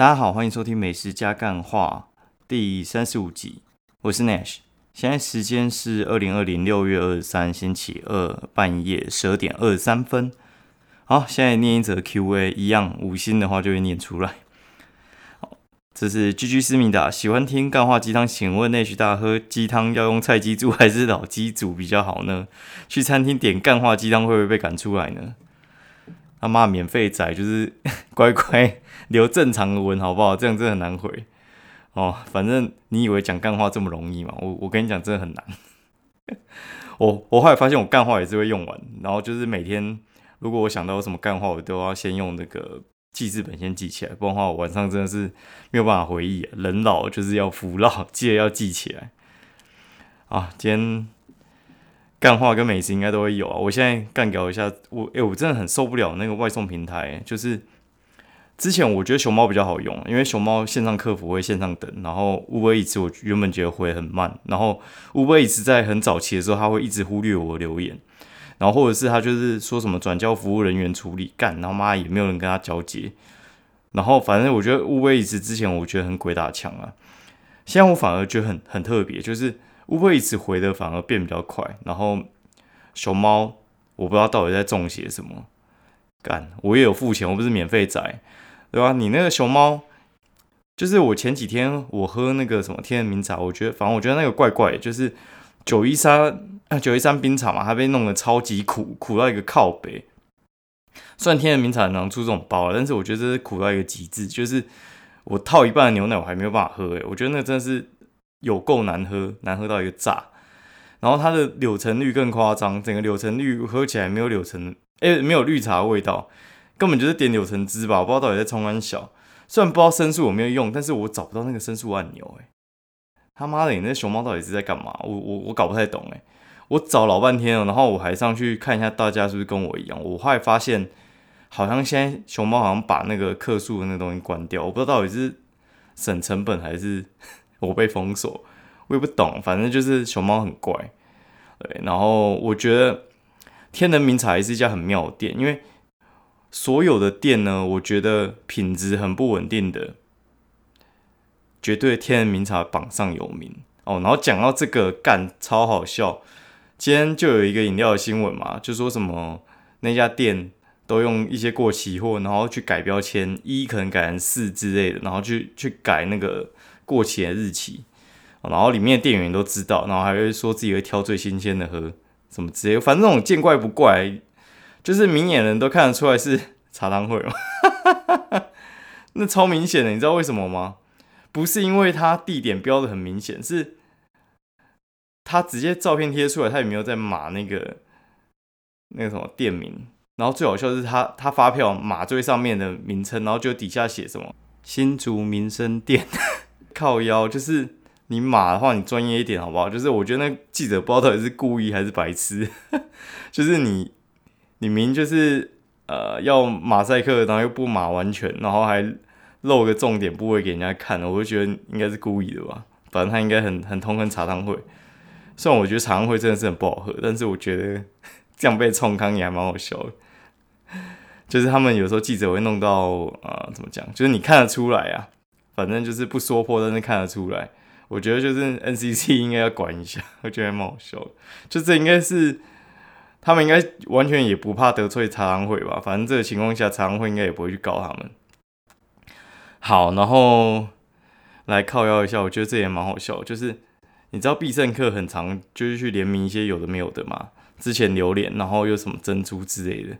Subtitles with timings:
[0.00, 2.08] 大家好，欢迎收听《美食加干话》
[2.48, 3.60] 第三十五集，
[4.00, 4.60] 我是 Nash。
[4.94, 10.32] 现在时间是二零二零六月二十三星期二半夜十二点二十三分。
[11.04, 14.36] 好，现在念一则 Q&A，一样五星的话就会念出来。
[15.38, 15.58] 好，
[15.92, 22.48] 这是 GG 思密达，喜欢听干话鸡汤，请问 Nash 大喝鸡汤要用菜鸡煮还是老鸡煮比较好呢？
[22.88, 25.34] 去餐厅点干话鸡汤会不会被赶出来呢？
[26.40, 27.72] 他妈免费仔就是
[28.14, 30.34] 乖乖留正常的文好不好？
[30.34, 31.26] 这样真的很难回
[31.92, 32.16] 哦。
[32.26, 34.34] 反正你以为讲干话这么容易吗？
[34.40, 35.44] 我我跟你讲，真的很难。
[36.98, 39.98] 我我后来发现我干话也是会用完，然后就是每天
[40.38, 45.32] 如果我想到有什么干话，我都要先用那个记事本先记起来，不然的话我晚上真的是
[45.70, 46.48] 没有办法回忆。
[46.56, 49.10] 人老就是要服老，记得要记起来。
[50.28, 51.08] 啊，今天。
[52.20, 53.56] 干话跟美食应该都会有啊！
[53.56, 57.22] 我现在干聊一下，我哎，我真的很受不了那个外送平台。
[57.24, 57.62] 就是
[58.58, 64.82] 之前我觉得熊猫比较好用，因为熊猫线上客服会线上等，然后 Uber Eats 我原本觉得会很慢，然后
[65.14, 67.98] Uber Eats 在很早期的时候，他会一直忽略我留言，
[68.58, 73.12] 然后或者是他就是说什么转交服务人员处理干，然后妈也没有人跟他交接，
[73.92, 76.92] 然后反正我觉得乌龟一直之前我觉得很鬼打墙啊，
[77.64, 79.58] 现在我反而觉得很很特别，就是。
[79.90, 82.20] 乌龟一直回的反而变比较快，然后
[82.94, 83.56] 熊猫
[83.96, 85.46] 我不知道到底在中邪什么，
[86.22, 88.20] 干我也有付钱，我不是免费仔，
[88.70, 88.92] 对吧？
[88.92, 89.80] 你那个熊猫，
[90.76, 95.12] 就是我前几天我喝那个什么天然茗茶，我觉得反正我觉得那个怪怪，就是
[95.64, 100.06] 九一三啊九一三冰茶嘛，它被弄得超级苦，苦到一个靠背。
[101.18, 104.64] 虽然天然茗茶能出这种包，但是我觉得这是苦到一个极致，就是
[105.24, 107.90] 我套一半的牛奶我还没有办法喝，诶，我觉得那真的是。
[108.40, 110.24] 有够难喝，难喝到一个炸。
[111.00, 116.28] 然后它的柳橙绿更夸张，整个柳橙绿喝起来没有柳橙，哎，没有绿茶味道，
[116.76, 118.00] 根本就是点柳橙汁吧？
[118.00, 119.10] 我不知道到底在冲安小。
[119.48, 122.36] 虽然不知道申诉有没有用，但是我找不到那个申诉按钮。
[122.38, 122.50] 哎，
[123.34, 124.94] 他妈的，你那熊猫到底是在干嘛？
[125.04, 126.06] 我我我搞不太懂。
[126.12, 126.20] 哎，
[126.68, 129.98] 我找老半天了，然后我还上去看一下大家是不是跟我一样。
[130.04, 130.90] 我后来发现，
[131.48, 135.40] 好像现在熊猫好像把那个克数的那东西关掉，我不知道到底是
[135.96, 137.06] 省成本还是。
[137.60, 138.42] 我被封锁，
[138.88, 140.72] 我也不懂，反正就是熊猫很怪，
[141.58, 141.80] 对。
[141.84, 143.04] 然后我觉得
[143.70, 145.62] 天人茗茶也是一家很妙的店，因为
[146.50, 149.94] 所有的店呢，我觉得品质很不稳定的，
[151.62, 153.54] 绝对天人茗茶榜上有名
[153.84, 154.00] 哦。
[154.02, 156.22] 然后讲到这个干超好笑，
[156.78, 159.42] 今天就有一个饮料的新闻嘛，就说什么
[159.80, 160.50] 那家店
[160.86, 166.50] 都用一些过期货，然后去改标签，一可能改成四之类的，然后去去改那个。
[166.90, 167.84] 过期的日期，
[168.42, 171.92] 然后里面的店员都知道，然后还会说自己会挑最新鲜的喝，
[172.28, 174.20] 什么之类，反正那种见怪不怪，
[174.82, 176.40] 就是明眼人都看得出来是
[176.72, 177.32] 茶汤会嘛，
[179.14, 180.78] 那超明显的，你知道为什么吗？
[181.30, 183.76] 不是因为他地点标的很明显，是
[185.22, 187.76] 他直接照片贴出来，他也没有在码那个
[188.96, 189.86] 那个什么店名，
[190.16, 194.34] 然后最好笑的是他他发票码最上面的名称，然后就底下写什么
[194.64, 196.08] 新竹民生店。
[196.74, 197.76] 靠腰就是
[198.08, 199.68] 你码的话，你专业一点好不好？
[199.70, 202.48] 就是我觉得那记者不知道到底是故意还是白痴，
[203.30, 203.92] 就是你
[204.58, 208.94] 你明就是呃要马赛克，然后又不码完全，然后还
[209.42, 212.64] 露个重点部位给人家看，我就觉得应该是故意的吧。
[212.90, 214.58] 反正他应该很很痛恨茶汤会，
[215.36, 217.84] 虽然我觉得茶汤会真的是很不好喝，但是我觉得
[218.36, 219.92] 这样被冲康也还蛮好笑的。
[221.28, 222.88] 就是他们有时候记者会弄到
[223.22, 225.08] 呃怎么讲，就是你看得出来啊。
[225.60, 227.50] 反正就是不说破，但是看得出来。
[227.88, 231.10] 我觉得就是 NCC 应该要管一下， 我觉得蛮好笑的。
[231.50, 232.40] 就这应该是
[233.20, 235.78] 他们应该完全也不怕得罪茶商会吧？
[235.84, 238.10] 反正这个情况下，茶商会应该也不会去告他们。
[239.58, 240.68] 好，然后
[241.44, 243.22] 来靠腰一下，我觉得这也蛮好笑。
[243.22, 243.60] 就是
[244.10, 247.28] 你知道必胜客很常就是去联名一些有的没有的嘛？
[247.58, 249.98] 之前榴莲，然后又什么珍珠之类的。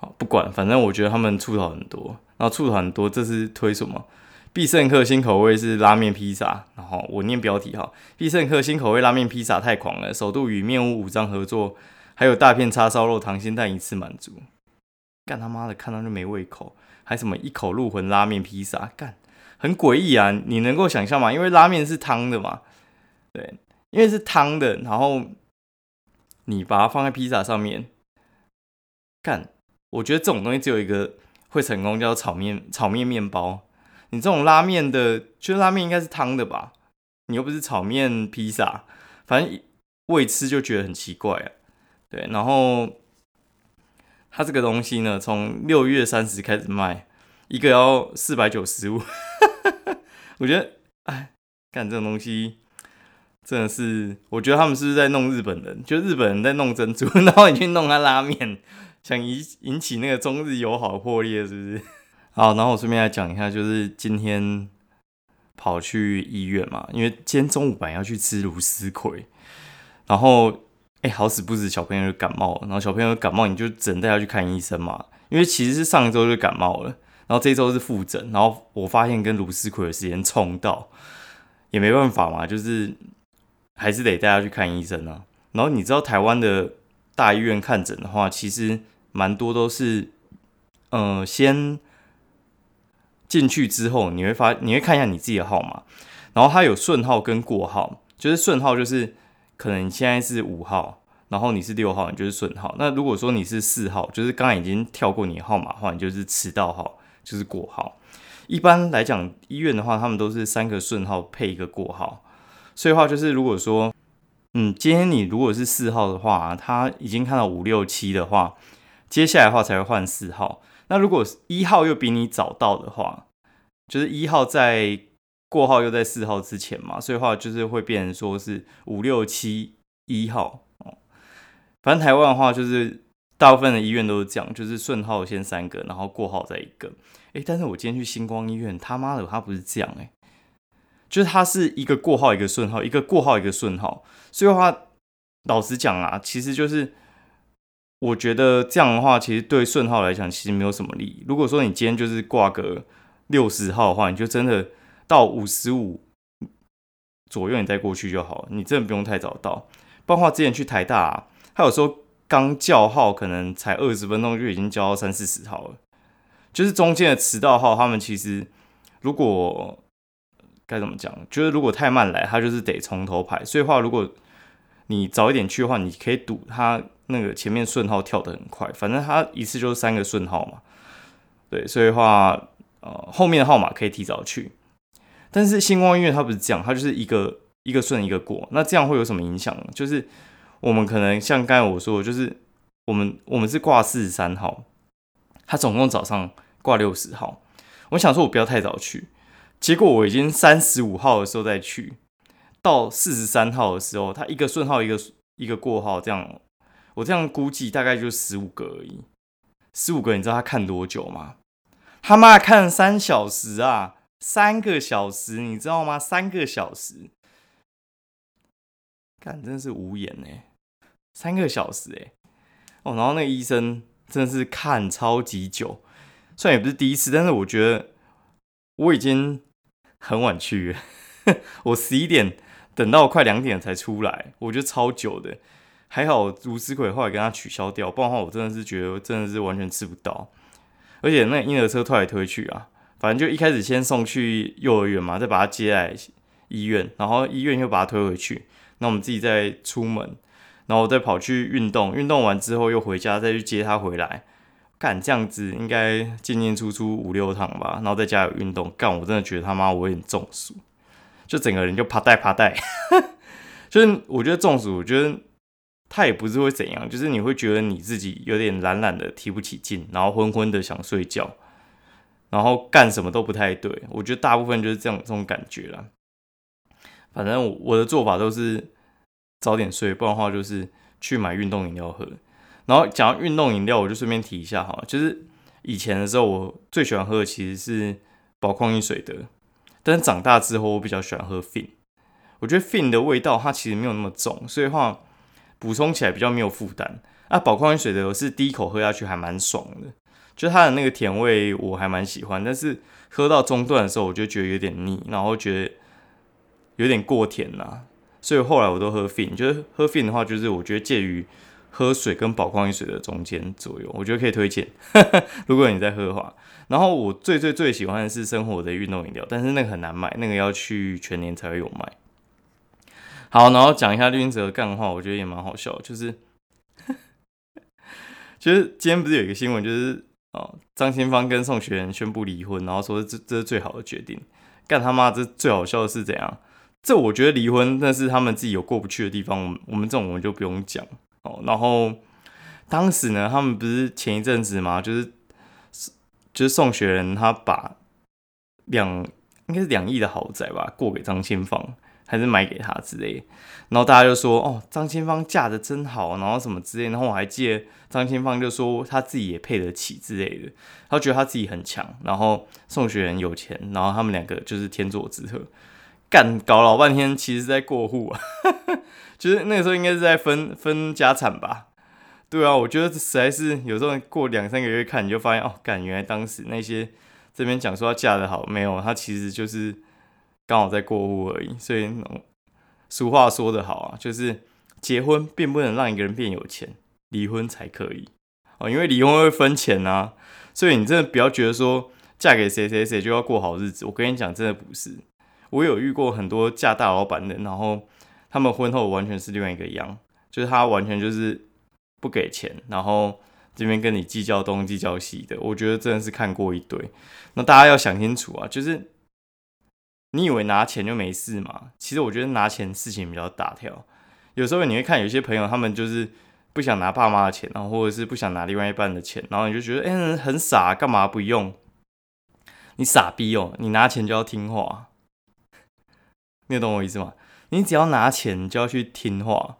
[0.00, 2.16] 好，不管，反正我觉得他们出头很多。
[2.38, 4.06] 然后醋很多，这是推什么？
[4.52, 6.64] 必胜客新口味是拉面披萨。
[6.74, 11.76] 然后我念标题哈，必胜客新口味拉面披萨太狂了，首度与面屋五张合作，
[12.14, 14.32] 还有大片叉烧肉、溏心蛋一次满足。
[15.26, 19.16] 干他妈的，看到就没胃口，还什么一口入魂拉面披萨，干
[19.58, 20.32] 很诡异啊！
[20.46, 21.30] 你能够想象吗？
[21.30, 22.62] 因为拉面是汤的嘛，
[23.34, 23.54] 对，
[23.90, 25.22] 因为是汤的，然后
[26.46, 27.86] 你把它放在披萨上面，
[29.22, 29.50] 干，
[29.90, 31.14] 我觉得这种东西只有一个。
[31.52, 33.62] 会成功叫炒面炒面面包，
[34.10, 36.72] 你这种拉面的，其实拉面应该是汤的吧？
[37.26, 38.84] 你又不是炒面披萨，
[39.26, 39.60] 反正
[40.06, 41.50] 未吃就觉得很奇怪啊。
[42.08, 43.00] 对，然后
[44.30, 47.08] 它这个东西呢，从六月三十开始卖，
[47.48, 49.02] 一个要四百九十五。
[50.38, 50.70] 我觉得，
[51.06, 51.32] 哎，
[51.72, 52.58] 干这种东西
[53.44, 55.82] 真的是，我觉得他们是不是在弄日本人？
[55.82, 58.58] 就日本人在弄珍珠， 然后你去弄他拉面，
[59.02, 61.82] 想引引起那个中日友好破裂，是不是？
[62.32, 64.68] 好，然后我顺便来讲一下，就是今天
[65.56, 69.26] 跑去医院嘛，因为今天中午本来要去吃芦丝葵，
[70.06, 70.64] 然后
[71.02, 76.96] 哎，好死不死小朋友就感冒，然后小朋友感冒你就只能带他去看医生嘛，因为其实是上一周就感冒了。
[77.26, 80.88] 然后这周是复诊，然后我发现跟卢思奎的时间冲到，
[81.70, 82.92] 也没办法嘛，就是
[83.76, 85.22] 还是得带他去看医生啊。
[85.52, 86.72] 然后你知道台湾的
[87.20, 88.80] 大医院看诊的话，其实
[89.12, 90.08] 蛮多都是，
[90.88, 91.78] 呃，先
[93.28, 95.82] 进去之后，你会发你会看一下你自己的号码，
[96.32, 99.14] 然后它有顺号跟过号，就是顺号就是
[99.58, 102.74] 可能你现在是五号，然后你是六号，你就是顺号。
[102.78, 106.96] 那如果说你是四号，就是刚刚已经跳过你的号码的话，你就是迟到号。
[107.22, 107.98] 就是过号，
[108.46, 112.24] 一般来讲，医院的话，他们都是三个顺号配一个过号。
[112.74, 113.94] 所以话就是，如果说，
[114.54, 118.56] 嗯，今天你如果是四号的话，他已经看到五六七的话，
[119.08, 120.62] 接下来的话才会换四号。
[120.88, 123.26] 那如果一号又比你早到的话，
[123.86, 125.00] 就是一号在
[125.48, 129.76] 过号又在四号之前嘛，所以话就是会变成说是五六七
[130.06, 130.98] 一号哦。
[131.82, 133.04] 反正台湾的话就是。
[133.40, 136.92] 大部分的医院都是这样，就是顺号先三个，然后过号再一个。
[137.32, 140.10] 诶，但是我今天去星光医院，他妈的，他不是这样诶，
[141.10, 144.02] 就是它是一个过号一个顺号，一个过号一个顺号。
[144.32, 144.74] 所以的话，
[145.44, 146.94] 老实讲啊，其实就是
[147.98, 151.22] 我觉得这样的话，其实对顺号来讲其实没有什么利益。
[151.28, 152.86] 如果说你今天就是挂个
[153.26, 154.68] 六十号的话，你就真的
[155.06, 156.06] 到五十五
[157.28, 159.68] 左右你再过去就好，你真的不用太早到。
[160.06, 161.98] 包括之前去台大，他有时候。
[162.30, 165.74] 刚叫号可能才二十分钟就已经叫到三四十号了，
[166.52, 168.46] 就是中间的迟到号，他们其实
[169.00, 169.79] 如果
[170.70, 173.44] 该怎么讲，就是如果太慢来，他就是得从头排。
[173.44, 174.08] 所以话，如果
[174.86, 180.58] 你早一点去的话，你可以赌他那个前面顺号跳得很快，反正他一次就是三个顺号嘛。
[181.50, 182.48] 对，所以话
[182.80, 184.52] 呃后面的号码可以提早去，
[185.32, 189.66] 但是星光医院它不是这样，它就是一个一个顺一个过，那这样会有什么影响呢？
[189.74, 190.08] 就是。
[190.60, 192.36] 我们可能像刚才我说，就是
[192.84, 194.64] 我们我们是挂四十三号，
[195.46, 196.30] 他总共早上
[196.60, 197.40] 挂六十号。
[197.92, 199.08] 我想说，我不要太早去，
[199.60, 201.98] 结果我已经三十五号的时候再去，
[202.62, 204.98] 到四十三号的时候，他一个顺号，一个
[205.36, 206.40] 一个过号，这样
[206.94, 209.04] 我这样估计大概就十五个而已。
[209.74, 211.36] 十五个，你知道他看多久吗？
[212.02, 215.98] 他妈看三小时啊，三个小时，你知道吗？
[215.98, 217.10] 三个小时，
[219.20, 220.46] 看真的是无言哎。
[221.12, 222.12] 三个小时哎，
[222.82, 225.82] 哦，然后那个医生真的是看超级久，
[226.36, 227.90] 虽然也不是第一次，但是我觉得
[228.76, 229.42] 我已经
[230.00, 230.74] 很晚去，
[231.62, 232.36] 我十一点
[232.74, 235.38] 等到快两点才出来，我觉得超久的。
[235.86, 240.28] 还好吴思奎后来跟他取消掉，不然的话我真的是觉得真的是完全吃不到。
[241.00, 242.66] 而且那婴儿车推来推去啊，
[242.98, 245.94] 反正就一开始先送去幼儿园嘛，再把他接来
[246.48, 248.46] 医院，然后医院又把他推回去，
[248.78, 250.16] 那我们自己再出门。
[250.66, 254.22] 然后再跑去运动，运动完之后又回家，再去接他回来。
[254.80, 257.74] 干这样子应该进进出出五六趟吧。
[257.76, 260.56] 然后在家有运动，干我真的觉得他妈我有点中暑，
[261.28, 262.58] 就整个人就趴带趴带。
[263.70, 265.16] 就是我觉得中暑，我觉得
[265.88, 271.36] 他也不是会怎样，就是你会觉得你自己有点懒懒的，提不起劲，然后昏昏的想睡觉，
[272.30, 273.84] 然后干什么都不太对。
[273.90, 275.86] 我觉得大部分就是这样这种感觉了。
[277.12, 278.72] 反正我的做法都是。
[279.42, 280.68] 早点睡，不然的话就是
[281.00, 282.06] 去买运动饮料喝。
[282.70, 285.26] 然后讲到运动饮料，我就顺便提一下哈，就是
[285.62, 287.96] 以前的时候我最喜欢喝的其实是
[288.38, 289.26] 宝矿力水的，
[289.82, 291.70] 但是长大之后我比较喜欢喝 Fin。
[292.38, 295.00] 我觉得 Fin 的味道它其实没有那么重，所以话
[295.58, 297.02] 补充起来比较没有负担。
[297.26, 299.88] 啊，宝矿力水的我是第一口喝下去还蛮爽的，
[300.36, 305.72] 就它的那个甜味我还蛮喜欢，但是喝到中段的时候我就觉得有点腻，然后觉得
[306.76, 307.82] 有点过甜啦。
[308.20, 311.26] 所以后来我都喝 fin，就是喝 fin 的话，就是我觉得介于
[311.70, 314.68] 喝水跟宝矿力水的中间左右，我觉得可以推荐。
[315.46, 316.34] 如果你在喝的话，
[316.68, 321.92] 然后我最最最喜欢的是生活的运动饮料，但是那个很难买，那个要去全年才会有卖。
[323.30, 326.18] 好，然后讲一下绿茵泽的干话，我觉得也蛮好笑，就是，
[328.38, 334.20] 就是今天不是有一个新闻，就是哦，张清芳跟宋雪宣布离婚，然后说这这是最好的决定。
[334.66, 336.38] 干他妈，这最好笑的是怎样？
[336.82, 340.86] 这我觉得离婚那是他们自己有过不去的地方，我们我们这种我们就不用讲
[341.22, 341.40] 哦。
[341.44, 341.92] 然后
[342.68, 345.12] 当时呢，他们不是前一阵子嘛，就是
[346.32, 347.76] 就是宋学仁他把
[348.66, 349.04] 两
[349.48, 351.74] 应该是两亿的豪宅吧过给张清芳，
[352.06, 353.24] 还是买给他之类，
[353.68, 360.52] 然后大家就说哦张清芳嫁的真好，然后什么之类，然后我还记得张清芳就说他自己也配得起之类的，
[360.88, 365.40] 他觉得他自己很强，然后宋学仁有钱，然后他们两个就是天作之合，
[366.10, 368.80] 干搞老半天，其实在过户啊，哈 哈
[369.16, 371.68] 就是那个时候应该是在分分家产吧。
[372.28, 376.88] 对啊，我觉得实在是有时候过两三个月看，你就发现哦，感原来当时那些
[377.32, 379.76] 这边讲说要嫁的好，没有，他其实就是
[380.46, 381.56] 刚好在过户而已。
[381.58, 381.88] 所以
[382.88, 384.42] 俗话说得好啊，就是
[384.80, 386.74] 结婚并不能让一个人变有钱，
[387.10, 388.08] 离婚才可以
[388.58, 390.14] 哦，因为离婚会分钱啊。
[390.54, 393.84] 所以你真的不要觉得说嫁给谁谁谁就要过好日子。
[393.86, 394.98] 我跟你讲，真的不是。
[395.50, 397.86] 我有遇过很多嫁大老板的，然后
[398.30, 399.98] 他们婚后完全是另外一个样，
[400.30, 401.46] 就是他完全就是。
[402.02, 403.20] 不给钱，然后
[403.54, 406.90] 这边跟你计较东计较西的，我觉得真的是看过一堆。
[407.34, 408.90] 那大家要想清楚啊，就是
[410.12, 411.72] 你以为拿钱就没事嘛？
[411.78, 413.84] 其实我觉得拿钱事情比较大条。
[414.32, 416.08] 有时候你会看有些朋友，他们就是
[416.54, 421.52] 不想拿爸妈的钱，然后或者是不想拿另外一半的钱，然后你就觉得哎很傻，干嘛不用？
[422.76, 423.54] 你傻逼哦！
[423.58, 424.86] 你拿钱就要听话，
[426.50, 427.14] 你懂我意思吗？
[427.50, 429.56] 你只要拿钱就要去听话。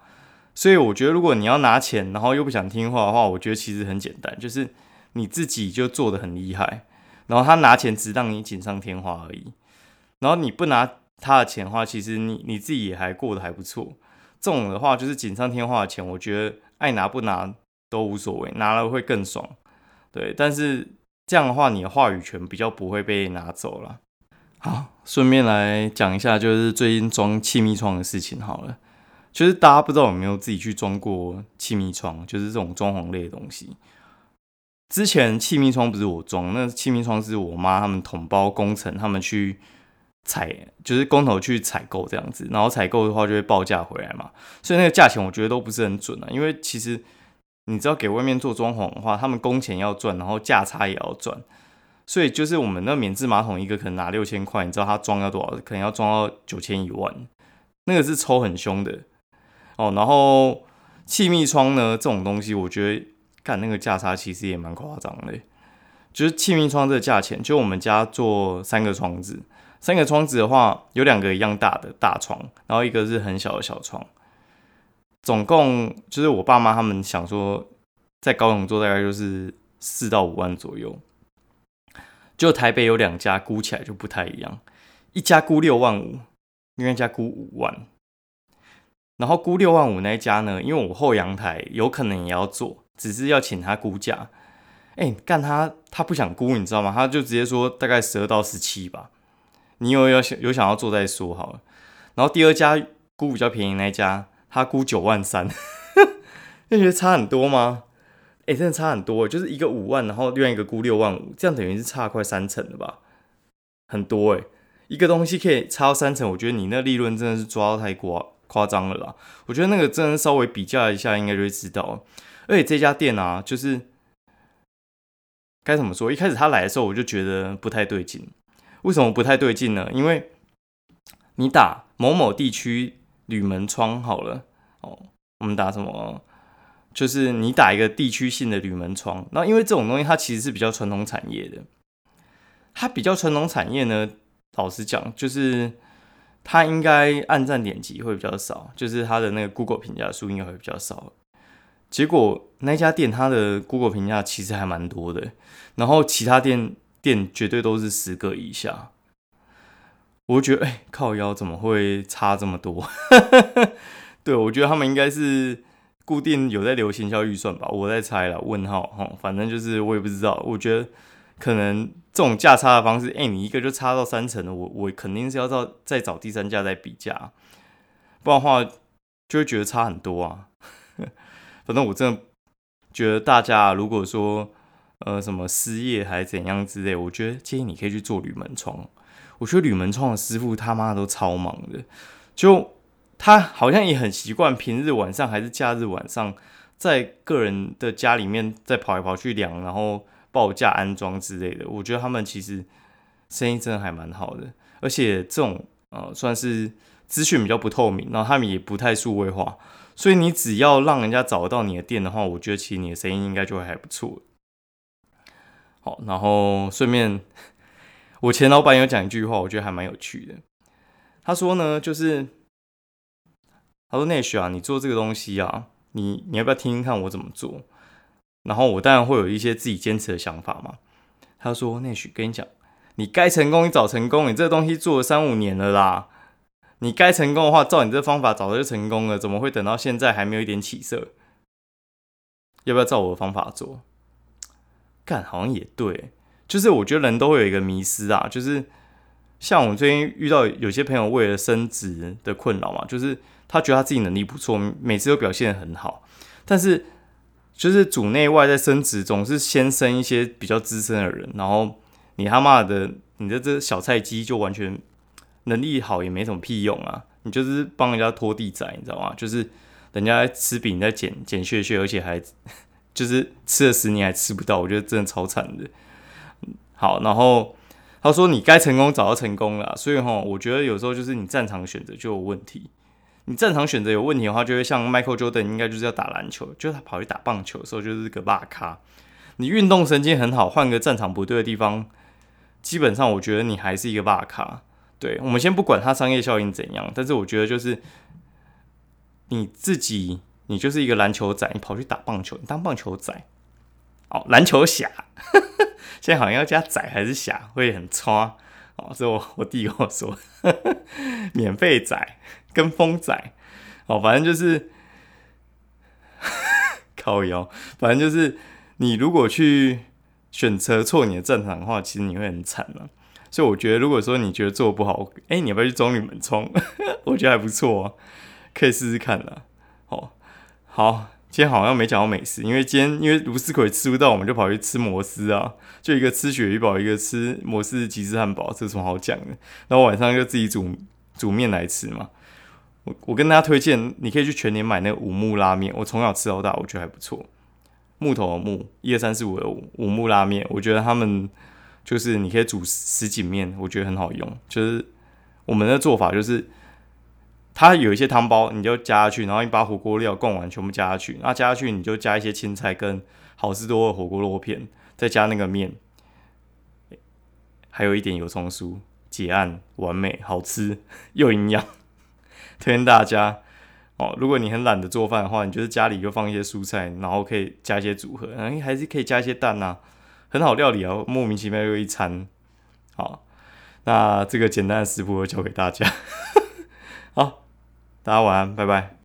[0.53, 4.75] 所以我觉得，如果你要拿钱，然后又不想听话的话，我觉得其实很简单，就是
[5.13, 6.85] 你自己就做的很厉害，
[7.29, 9.53] 然后他拿钱只让你锦上添花而已。
[10.19, 13.93] 然后你不拿他的钱的话，其实你你自己也还过得还不错。
[14.41, 17.55] 这种的话就是锦上添花的钱，我觉得爱拿不拿
[17.89, 19.49] 都无所谓，拿了会更爽。
[20.13, 20.89] 对，但是
[21.27, 24.01] 这样的话，你的话语权比较不会被拿走了。
[24.63, 28.77] 好，顺便来讲一下，就是最近装气密窗的事情好了。
[29.33, 33.75] 就是大家不知道有没有自己去装过气密窗，就是这种装潢类的东西。
[34.91, 39.59] 之前气密窗不是我装，那气密窗是我妈他们统包工程，他们去
[40.25, 44.31] 采，就是工头去采购这样子，然后采购的话就会报价回来嘛。
[44.63, 47.03] 所以那个价钱我觉得都不是很准啊，因为其实
[47.65, 51.41] 你知道给外面做装潢的话，他们工钱要赚，然后价差也要赚，
[52.11, 55.57] 所以就是我们那免治马桶一个可能拿六千块，你知道他装要多少？
[55.65, 57.15] 可能要装到九千一万，
[57.85, 59.03] 那个是抽很凶的。
[59.77, 60.65] 哦，然后
[61.07, 63.07] 气密窗呢这种东西，我觉得
[63.45, 65.39] 干那个价差其实也蛮夸张的。
[66.13, 69.41] 就是气密窗这个价钱，就我们家做三个窗子，
[69.81, 72.37] 三个窗子的话，有两个一样大的大窗，
[72.67, 74.05] 然后一个是很小的小窗，
[75.23, 77.69] 总共就是我爸妈他们想说，
[78.21, 80.99] 在高雄做大概就是四到五万左右。
[82.41, 84.61] 就台北有两家估起来就不太一样，
[85.13, 86.21] 一家估六万五，
[86.77, 87.87] 另外一家估五万。
[89.19, 90.63] 然后估六万五那一家呢？
[90.63, 94.31] 因为我后阳台有可能也要做，只是要请他估价。
[94.97, 96.91] 哎，干他他不想估，你知道吗？
[96.97, 99.11] 他就直接说大概十二到十七吧。
[99.77, 101.61] 你有要想有想要做再说好了。
[102.15, 102.83] 然后第二家
[103.17, 105.47] 估比较便宜那一家，他估九万三，
[106.71, 107.83] 你觉得差很多吗？
[108.47, 112.99] 哎，真的差很多，就是一个五万，然后另外一个估六万五，这样等于是差快三成了吧？
[113.89, 114.45] 很多哎，
[114.89, 118.37] 一个东西可以差到三成，我觉得你那利润真的是抓到太过。
[118.53, 119.15] 夸张了啦！
[119.47, 122.05] 我觉得那个真的稍微比较一下，应该就会知道。
[122.49, 123.83] 而且这家店啊，就是
[125.63, 126.11] 该怎么说？
[126.11, 128.29] 一开始他来的时候，我就觉得不太对劲。
[128.83, 129.89] 为什么不太对劲呢？
[129.93, 130.33] 因为
[131.37, 134.43] 你打某某地区铝门窗好了
[134.81, 134.99] 哦，
[135.39, 136.21] 我们打什么？
[136.93, 139.27] 就是你打一个地区性的铝门窗。
[139.33, 141.63] 那因为这种东西它其实是比较传统产业的，
[142.75, 144.09] 它比较传统产业呢，
[144.57, 145.73] 老实讲就是。
[146.43, 151.13] 它应该按赞点击会比较少，就是它的那个 Google 评价数应该会比较少。
[151.91, 155.33] 结果那家店它的 Google 评价其实还蛮多的，
[155.75, 158.91] 然后其他店店绝对都是十个以下。
[160.29, 162.89] 我觉得，哎，靠腰怎么会差这么多？
[164.25, 165.63] 对，我觉得他们应该是
[166.05, 168.41] 固定有在流行销预算吧，我在猜了。
[168.41, 170.43] 问号哈，反正就是我也不知道。
[170.47, 170.89] 我觉得。
[171.39, 177.33] 可能这种价差的方式，哎，你一个就差到三成了，我我肯定是要到再找第三家再比价，
[178.23, 178.63] 不然的话
[179.27, 180.49] 就会觉得差很多啊。
[181.65, 182.21] 反正我真的
[182.93, 184.51] 觉得大家如果说
[184.99, 188.87] 呃什么失业还怎样之类，我觉得建议你可以去做铝门窗。
[189.39, 191.83] 我觉得铝门窗的师傅他妈都超忙的，
[192.35, 192.71] 就
[193.21, 196.35] 他好像也很习惯平日晚上还是假日晚上，
[196.77, 200.07] 在个人的家里面再跑来跑去量，然后。
[200.33, 202.65] 报价安装之类的，我觉得他们其实
[203.31, 206.71] 生意真的还蛮好的，而且这种呃算是
[207.09, 209.59] 资讯比较不透明，然后他们也不太数位化，
[209.97, 214.23] 所以你只要让人家找得到你的店的话，我觉得其实你的生意应该就会还不错。
[215.81, 217.21] 好，然后顺便，
[218.21, 220.37] 我前老板有讲一句话，我觉得还蛮有趣的。
[221.25, 222.25] 他说呢，就是
[223.91, 227.63] 他说内需啊，你做这个东西啊，你你要不要听听看我怎么做？
[228.45, 230.79] 然后我当然会有一些自己坚持的想法嘛。
[231.39, 232.47] 他说内需跟你讲，
[232.95, 236.09] 你该成功你早成功，你这个东西做了三五年了啦。
[236.79, 241.09] 你该成功的话，照你这方法早就成功了，怎么会等到现在还没有一点起色？
[242.65, 243.83] 要不要照我的方法做？
[245.05, 246.13] 干，好像也对，
[246.47, 248.71] 就是我觉得人都会有一个迷失啊，就是
[249.39, 253.21] 像我最近遇到有些朋友为了升职的困扰嘛，就是
[253.51, 256.05] 他觉得他自己能力不错，每次都表现的很好，
[256.45, 256.87] 但是
[257.53, 261.81] 就是组内外在升职总是先升一些比较资深的人，然后
[262.17, 264.79] 你他妈的你的这小菜鸡就完全。
[265.45, 267.03] 能力好也没什么屁用啊！
[267.23, 269.15] 你就是帮人家拖地仔，你知道吗？
[269.17, 269.49] 就是
[269.95, 272.23] 人家吃饼在捡捡屑屑，而且还
[272.93, 275.65] 就是吃了十年还吃不到，我觉得真的超惨的。
[276.75, 277.57] 好，然后
[278.03, 282.69] 他说你该成功早就成功了，所以哈，我觉得有时候就是你战场选择就有问题。
[283.31, 288.81] 你战场选择有问题的话，就会像 Michael Jordan 应该就是要打篮球，就是他跑去打棒球的时候就是个霸咖。
[289.37, 291.87] 你运动神经很好，换个战场不对的地方，
[292.61, 294.63] 基本上我觉得你还是一个霸咖。
[294.99, 297.81] 对，我们先不管它商业效应怎样，但是我觉得就是
[299.29, 303.15] 你自己，你就是一个篮球仔，你跑去打棒球，你当棒球仔，
[304.09, 304.91] 哦，篮球侠，
[306.03, 308.35] 现在好像要加仔还是侠会很差
[308.89, 310.17] 哦，这我我弟跟我说，
[311.35, 312.19] 免费仔
[312.53, 313.33] 跟风仔，
[313.87, 314.71] 哦，反正就是
[316.97, 318.39] 靠腰，反正就是
[318.79, 319.81] 你如果去
[320.31, 322.89] 选择错你的战场的话，其实你会很惨了。
[323.31, 326.53] 所以我觉得，如果说你觉得做不好，哎，你要不要去中女门冲？
[327.05, 327.95] 我觉得还不错哦，
[328.53, 329.45] 可以试试看了。
[329.89, 330.11] 哦，
[330.67, 339.37] 好，今天好像没讲到美食，因为今天因为卢思奎吃不到，我们就跑去吃摩斯啊，就一个吃鳕鱼堡，一个吃摩斯吉士汉堡，这有什么好讲的？
[339.69, 340.77] 然后晚上就自己煮
[341.17, 342.11] 煮面来吃嘛。
[342.85, 347.25] 我我跟大家推荐，你可以去全年买那个五木拉面，我从小吃到大，我觉得还不错。
[347.99, 351.29] 木头的木，一二三四五的五五木拉面，我觉得他们。
[351.83, 354.39] 就是你可以煮什锦面，我觉得很好用。
[354.47, 354.85] 就是
[355.47, 356.47] 我们的做法就是，
[357.61, 363.03] 它有一些汤包，你就加下去，然后你把火锅料灌完全部加下去，那加下去你就加一些青菜跟
[363.37, 365.75] 好吃多的火锅肉片，再加那个面，
[367.69, 368.79] 还有一点油葱酥，
[369.11, 370.79] 结案完美，好吃
[371.13, 371.63] 又营养，
[372.59, 373.41] 推荐大家
[373.99, 374.17] 哦。
[374.19, 379.77] 如果你很懒得做饭的话，你就是家里就放一些蔬菜，然后可以加一些组合，哎，还是可以加一些蛋呐。
[380.31, 382.27] 很好料理啊，莫名其妙又一餐，
[382.97, 383.27] 好，
[383.85, 385.87] 那这个简单的食谱我教给大家，
[387.13, 387.45] 好，
[388.03, 389.00] 大家晚安，拜拜。